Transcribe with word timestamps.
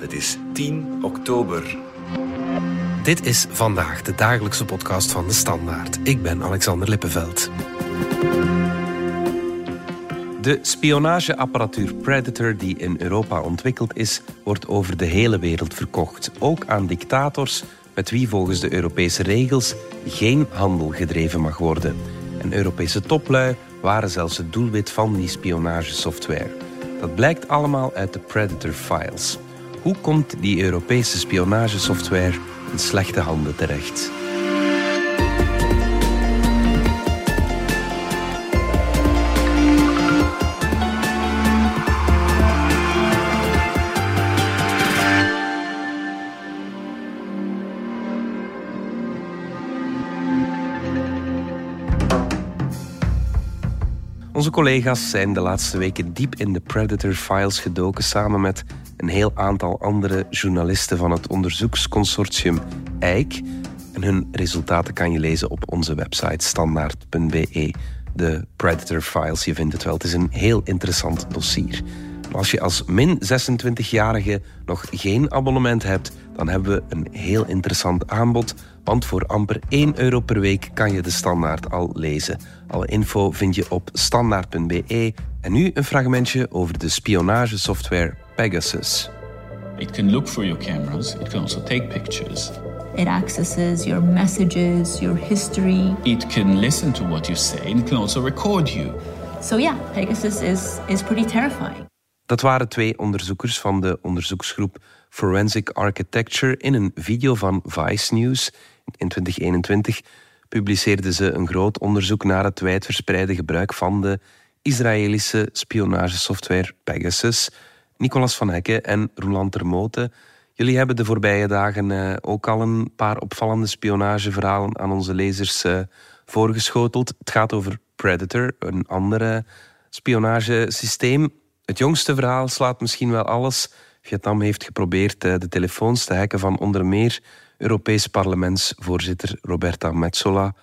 Het 0.00 0.12
is 0.12 0.36
10 0.52 0.98
oktober. 1.02 1.76
Dit 3.02 3.26
is 3.26 3.46
vandaag 3.50 4.02
de 4.02 4.14
dagelijkse 4.14 4.64
podcast 4.64 5.12
van 5.12 5.26
de 5.26 5.32
Standaard. 5.32 5.98
Ik 6.02 6.22
ben 6.22 6.42
Alexander 6.42 6.88
Lippenveld. 6.88 7.50
De 10.40 10.58
spionageapparatuur 10.62 11.94
Predator 11.94 12.56
die 12.56 12.78
in 12.78 12.96
Europa 12.98 13.40
ontwikkeld 13.40 13.96
is, 13.96 14.22
wordt 14.44 14.68
over 14.68 14.96
de 14.96 15.04
hele 15.04 15.38
wereld 15.38 15.74
verkocht. 15.74 16.30
Ook 16.38 16.66
aan 16.66 16.86
dictators 16.86 17.64
met 17.94 18.10
wie 18.10 18.28
volgens 18.28 18.60
de 18.60 18.72
Europese 18.72 19.22
regels 19.22 19.74
geen 20.06 20.46
handel 20.50 20.88
gedreven 20.88 21.40
mag 21.40 21.58
worden. 21.58 21.96
En 22.38 22.52
Europese 22.52 23.00
toplui 23.00 23.56
waren 23.80 24.10
zelfs 24.10 24.36
het 24.36 24.52
doelwit 24.52 24.90
van 24.90 25.14
die 25.14 25.28
spionagesoftware. 25.28 26.50
Dat 27.00 27.14
blijkt 27.14 27.48
allemaal 27.48 27.92
uit 27.94 28.12
de 28.12 28.18
Predator 28.18 28.72
Files. 28.72 29.38
Hoe 29.82 29.94
komt 30.00 30.34
die 30.40 30.62
Europese 30.62 31.18
spionagesoftware 31.18 32.32
in 32.72 32.78
slechte 32.78 33.20
handen 33.20 33.56
terecht? 33.56 34.10
Onze 54.32 54.50
collega's 54.50 55.10
zijn 55.10 55.32
de 55.32 55.40
laatste 55.40 55.78
weken 55.78 56.12
diep 56.12 56.34
in 56.34 56.52
de 56.52 56.60
Predator 56.60 57.12
Files 57.12 57.60
gedoken 57.60 58.04
samen 58.04 58.40
met 58.40 58.64
een 59.00 59.08
heel 59.08 59.32
aantal 59.34 59.80
andere 59.80 60.26
journalisten 60.30 60.98
van 60.98 61.10
het 61.10 61.28
onderzoeksconsortium 61.28 62.58
EIK. 62.98 63.40
En 63.92 64.02
hun 64.02 64.28
resultaten 64.32 64.94
kan 64.94 65.12
je 65.12 65.18
lezen 65.18 65.50
op 65.50 65.72
onze 65.72 65.94
website 65.94 66.46
standaard.be. 66.46 67.74
De 68.14 68.46
Predator 68.56 69.00
Files, 69.00 69.44
je 69.44 69.54
vindt 69.54 69.72
het 69.72 69.84
wel. 69.84 69.94
Het 69.94 70.04
is 70.04 70.12
een 70.12 70.28
heel 70.30 70.60
interessant 70.64 71.26
dossier. 71.32 71.82
Als 72.32 72.50
je 72.50 72.60
als 72.60 72.84
min 72.84 73.22
26-jarige 73.24 74.42
nog 74.64 74.86
geen 74.90 75.32
abonnement 75.32 75.82
hebt, 75.82 76.12
dan 76.36 76.48
hebben 76.48 76.72
we 76.72 76.82
een 76.88 77.08
heel 77.10 77.46
interessant 77.46 78.10
aanbod. 78.10 78.54
Want 78.84 79.04
voor 79.04 79.26
amper 79.26 79.60
1 79.68 80.00
euro 80.00 80.20
per 80.20 80.40
week 80.40 80.70
kan 80.74 80.92
je 80.92 81.02
de 81.02 81.10
standaard 81.10 81.70
al 81.70 81.90
lezen. 81.94 82.38
Alle 82.66 82.86
info 82.86 83.30
vind 83.30 83.54
je 83.54 83.70
op 83.70 83.90
standaard.be. 83.92 85.14
En 85.40 85.52
nu 85.52 85.70
een 85.74 85.84
fragmentje 85.84 86.50
over 86.50 86.78
de 86.78 86.88
spionagesoftware 86.88 88.14
Pegasus. 88.36 89.08
It 89.78 89.92
can 89.92 90.10
look 90.10 90.28
for 90.28 90.44
your 90.44 90.58
cameras, 90.58 91.14
it 91.14 91.30
can 91.30 91.40
also 91.40 91.60
take 91.60 91.88
pictures. 91.88 92.50
It 92.96 93.06
accesses 93.06 93.84
your 93.84 94.02
messages, 94.02 94.98
your 95.00 95.16
history. 95.16 95.94
It 96.02 96.28
can 96.28 96.60
listen 96.60 96.92
to 96.92 97.04
what 97.04 97.26
you 97.26 97.36
say 97.36 97.70
and 97.70 97.80
it 97.80 97.86
can 97.88 97.96
also 97.96 98.22
record 98.22 98.68
you. 98.68 98.92
So 99.40 99.58
yeah, 99.58 99.76
Pegasus 99.92 100.40
is 100.40 100.78
is 100.86 101.02
pretty 101.02 101.24
terrifying. 101.24 101.88
Dat 102.26 102.40
waren 102.40 102.68
twee 102.68 102.98
onderzoekers 102.98 103.60
van 103.60 103.80
de 103.80 103.98
onderzoeksgroep 104.02 104.78
Forensic 105.08 105.70
Architecture 105.70 106.56
in 106.56 106.74
een 106.74 106.90
video 106.94 107.34
van 107.34 107.62
Vice 107.64 108.14
News. 108.14 108.50
In 108.96 109.08
2021 109.08 110.00
publiceerden 110.48 111.12
ze 111.12 111.32
een 111.32 111.46
groot 111.46 111.78
onderzoek 111.78 112.24
naar 112.24 112.44
het 112.44 112.60
wijdverspreide 112.60 113.34
gebruik 113.34 113.74
van 113.74 114.00
de 114.00 114.20
Israëlische 114.62 115.48
spionagesoftware 115.52 116.72
Pegasus. 116.84 117.48
Nicolas 118.00 118.36
van 118.36 118.50
Hekken 118.50 118.82
en 118.82 119.10
Roland 119.14 119.52
Termote. 119.52 120.10
Jullie 120.52 120.76
hebben 120.76 120.96
de 120.96 121.04
voorbije 121.04 121.48
dagen 121.48 121.90
eh, 121.90 122.16
ook 122.20 122.48
al 122.48 122.60
een 122.60 122.92
paar 122.96 123.18
opvallende 123.18 123.66
spionageverhalen 123.66 124.78
aan 124.78 124.92
onze 124.92 125.14
lezers 125.14 125.64
eh, 125.64 125.80
voorgeschoteld. 126.24 127.14
Het 127.18 127.30
gaat 127.30 127.52
over 127.52 127.78
Predator, 127.96 128.52
een 128.58 128.86
andere 128.86 129.44
spionagesysteem. 129.90 131.28
Het 131.64 131.78
jongste 131.78 132.14
verhaal 132.14 132.48
slaat 132.48 132.80
misschien 132.80 133.10
wel 133.10 133.24
alles. 133.24 133.72
Vietnam 134.02 134.40
heeft 134.40 134.64
geprobeerd 134.64 135.24
eh, 135.24 135.34
de 135.38 135.48
telefoons 135.48 136.04
te 136.04 136.14
hacken 136.14 136.38
van 136.38 136.58
onder 136.58 136.86
meer 136.86 137.20
Europees 137.58 138.06
parlementsvoorzitter 138.06 139.38
Roberta 139.40 139.92
Metsola 139.92 140.54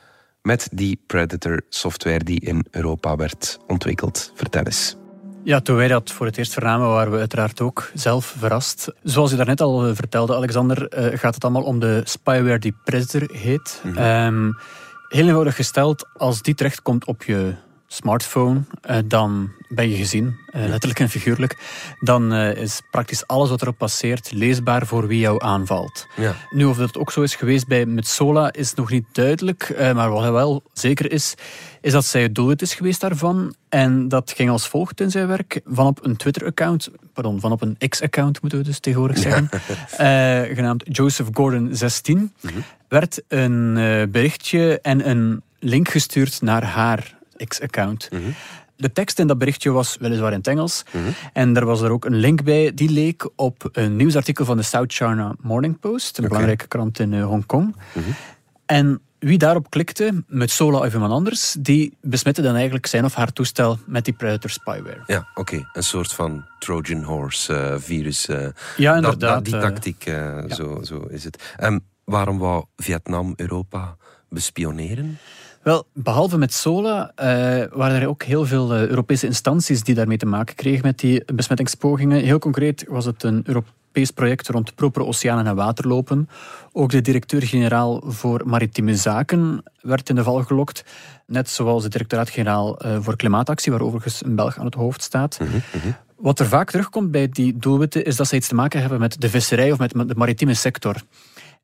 met 0.41 0.69
die 0.71 1.03
Predator-software 1.07 2.23
die 2.23 2.39
in 2.39 2.65
Europa 2.71 3.15
werd 3.15 3.59
ontwikkeld. 3.67 4.31
Vertel 4.35 4.63
eens. 4.63 5.06
Ja, 5.43 5.61
toen 5.61 5.75
wij 5.75 5.87
dat 5.87 6.11
voor 6.11 6.25
het 6.25 6.37
eerst 6.37 6.53
vernamen, 6.53 6.87
waren 6.87 7.11
we 7.11 7.17
uiteraard 7.17 7.61
ook 7.61 7.91
zelf 7.93 8.35
verrast. 8.37 8.91
Zoals 9.03 9.31
u 9.31 9.35
daarnet 9.35 9.61
al 9.61 9.95
vertelde, 9.95 10.35
Alexander, 10.35 10.87
eh, 10.87 11.19
gaat 11.19 11.33
het 11.33 11.43
allemaal 11.43 11.63
om 11.63 11.79
de 11.79 12.01
spyware 12.03 12.59
die 12.59 12.75
Predator 12.83 13.29
heet. 13.33 13.81
Mm 13.83 14.55
heel 15.07 15.25
eenvoudig 15.25 15.55
gesteld, 15.55 16.07
als 16.17 16.41
die 16.41 16.55
terechtkomt 16.55 17.05
op 17.05 17.23
je 17.23 17.53
smartphone, 17.87 18.61
eh, 18.81 18.97
dan 19.05 19.51
ben 19.67 19.89
je 19.89 19.95
gezien, 19.95 20.35
eh, 20.51 20.65
letterlijk 20.65 20.99
en 20.99 21.09
figuurlijk. 21.09 21.57
Dan 21.99 22.33
eh, 22.33 22.55
is 22.55 22.81
praktisch 22.91 23.27
alles 23.27 23.49
wat 23.49 23.61
erop 23.61 23.77
passeert 23.77 24.31
leesbaar 24.31 24.85
voor 24.85 25.07
wie 25.07 25.19
jou 25.19 25.43
aanvalt. 25.43 26.07
Ja. 26.15 26.35
Nu, 26.49 26.65
of 26.65 26.77
dat 26.77 26.97
ook 26.97 27.11
zo 27.11 27.21
is 27.21 27.35
geweest 27.35 27.67
bij 27.67 27.85
Metsola, 27.85 28.53
is 28.53 28.73
nog 28.73 28.89
niet 28.89 29.05
duidelijk. 29.11 29.75
maar 29.93 30.11
wat 30.11 30.31
wel 30.31 30.63
zeker 30.73 31.11
is, 31.11 31.33
is 31.81 31.91
dat 31.91 32.05
zij 32.05 32.21
het 32.21 32.35
doelwit 32.35 32.61
is 32.61 32.73
geweest 32.73 33.01
daarvan. 33.01 33.55
En 33.69 34.07
dat 34.07 34.33
ging 34.35 34.49
als 34.49 34.67
volgt 34.67 35.01
in 35.01 35.11
zijn 35.11 35.27
werk. 35.27 35.61
Van 35.65 35.85
op 35.85 36.05
een 36.05 36.15
Twitter-account, 36.15 36.89
pardon, 37.13 37.39
van 37.39 37.51
op 37.51 37.61
een 37.61 37.77
X-account 37.89 38.41
moeten 38.41 38.59
we 38.59 38.65
dus 38.65 38.79
tegenwoordig 38.79 39.17
zeggen, 39.17 39.49
genaamd 40.55 40.83
Joseph 40.87 41.29
Gordon 41.33 41.69
16, 41.71 42.33
mhm. 42.41 42.53
werd 42.87 43.21
een 43.27 43.73
berichtje 44.11 44.79
en 44.81 45.09
een 45.09 45.41
link 45.59 45.89
gestuurd 45.89 46.41
naar 46.41 46.63
haar 46.63 47.16
X-account. 47.47 48.09
Mhm. 48.11 48.21
De 48.75 48.91
tekst 48.91 49.19
in 49.19 49.27
dat 49.27 49.37
berichtje 49.37 49.71
was 49.71 49.97
weliswaar 49.99 50.31
in 50.31 50.37
het 50.37 50.47
Engels. 50.47 50.83
Mhm. 50.91 51.03
En 51.33 51.55
er 51.55 51.65
was 51.65 51.81
er 51.81 51.91
ook 51.91 52.05
een 52.05 52.15
link 52.15 52.43
bij 52.43 52.73
die 52.73 52.89
leek 52.89 53.29
op 53.35 53.69
een 53.71 53.95
nieuwsartikel 53.95 54.45
van 54.45 54.57
de 54.57 54.63
South 54.63 54.93
China 54.93 55.35
Morning 55.41 55.79
Post, 55.79 56.17
een 56.17 56.27
belangrijke 56.27 56.67
krant 56.67 56.99
in 56.99 57.11
uh, 57.11 57.25
Hongkong. 57.25 57.75
Mhm. 57.93 58.09
En 58.65 59.01
wie 59.19 59.37
daarop 59.37 59.69
klikte, 59.69 60.23
met 60.27 60.51
Sola 60.51 60.77
of 60.77 60.93
iemand 60.93 61.11
anders, 61.11 61.55
die 61.59 61.97
besmette 62.01 62.41
dan 62.41 62.55
eigenlijk 62.55 62.85
zijn 62.85 63.05
of 63.05 63.13
haar 63.13 63.33
toestel 63.33 63.77
met 63.85 64.05
die 64.05 64.13
Predator 64.13 64.49
spyware. 64.49 65.03
Ja, 65.05 65.27
oké. 65.33 65.69
Een 65.73 65.83
soort 65.83 66.13
van 66.13 66.45
Trojan 66.59 67.03
horse 67.03 67.53
uh, 67.53 67.75
virus. 67.77 68.29
Uh, 68.29 68.47
ja, 68.77 68.95
inderdaad. 68.95 69.45
die 69.45 69.59
tactiek, 69.59 70.03
ja. 70.03 70.49
zo, 70.49 70.79
zo 70.83 70.99
is 70.99 71.23
het. 71.23 71.55
Um, 71.63 71.79
waarom 72.03 72.37
wou 72.37 72.65
Vietnam 72.75 73.33
Europa 73.35 73.95
bespioneren? 74.29 75.17
Wel, 75.67 75.87
behalve 75.93 76.37
met 76.37 76.53
SOLA 76.53 77.11
uh, 77.15 77.25
waren 77.71 78.01
er 78.01 78.07
ook 78.07 78.23
heel 78.23 78.45
veel 78.45 78.75
uh, 78.75 78.87
Europese 78.87 79.25
instanties 79.25 79.83
die 79.83 79.95
daarmee 79.95 80.17
te 80.17 80.25
maken 80.25 80.55
kregen 80.55 80.85
met 80.85 80.99
die 80.99 81.23
besmettingspogingen. 81.33 82.23
Heel 82.23 82.39
concreet 82.39 82.85
was 82.87 83.05
het 83.05 83.23
een 83.23 83.41
Europees 83.45 84.11
project 84.11 84.47
rond 84.47 84.75
propere 84.75 85.05
oceanen 85.05 85.47
en 85.47 85.55
waterlopen. 85.55 86.29
Ook 86.71 86.91
de 86.91 87.01
directeur-generaal 87.01 88.01
voor 88.05 88.41
maritieme 88.45 88.95
zaken 88.95 89.63
werd 89.81 90.09
in 90.09 90.15
de 90.15 90.23
val 90.23 90.43
gelokt. 90.43 90.83
Net 91.25 91.49
zoals 91.49 91.83
de 91.83 91.89
directoraat-generaal 91.89 92.85
uh, 92.85 92.97
voor 93.01 93.15
klimaatactie, 93.15 93.71
waar 93.71 93.81
overigens 93.81 94.25
een 94.25 94.35
Belg 94.35 94.57
aan 94.57 94.65
het 94.65 94.75
hoofd 94.75 95.03
staat. 95.03 95.39
Mhm, 95.39 95.49
mhm. 95.51 95.91
Wat 96.15 96.39
er 96.39 96.47
vaak 96.47 96.71
terugkomt 96.71 97.11
bij 97.11 97.29
die 97.29 97.57
doelwitten 97.57 98.05
is 98.05 98.15
dat 98.15 98.27
ze 98.27 98.35
iets 98.35 98.47
te 98.47 98.55
maken 98.55 98.79
hebben 98.79 98.99
met 98.99 99.21
de 99.21 99.29
visserij 99.29 99.71
of 99.71 99.77
met 99.77 99.89
de 99.89 100.15
maritieme 100.15 100.53
sector. 100.53 100.95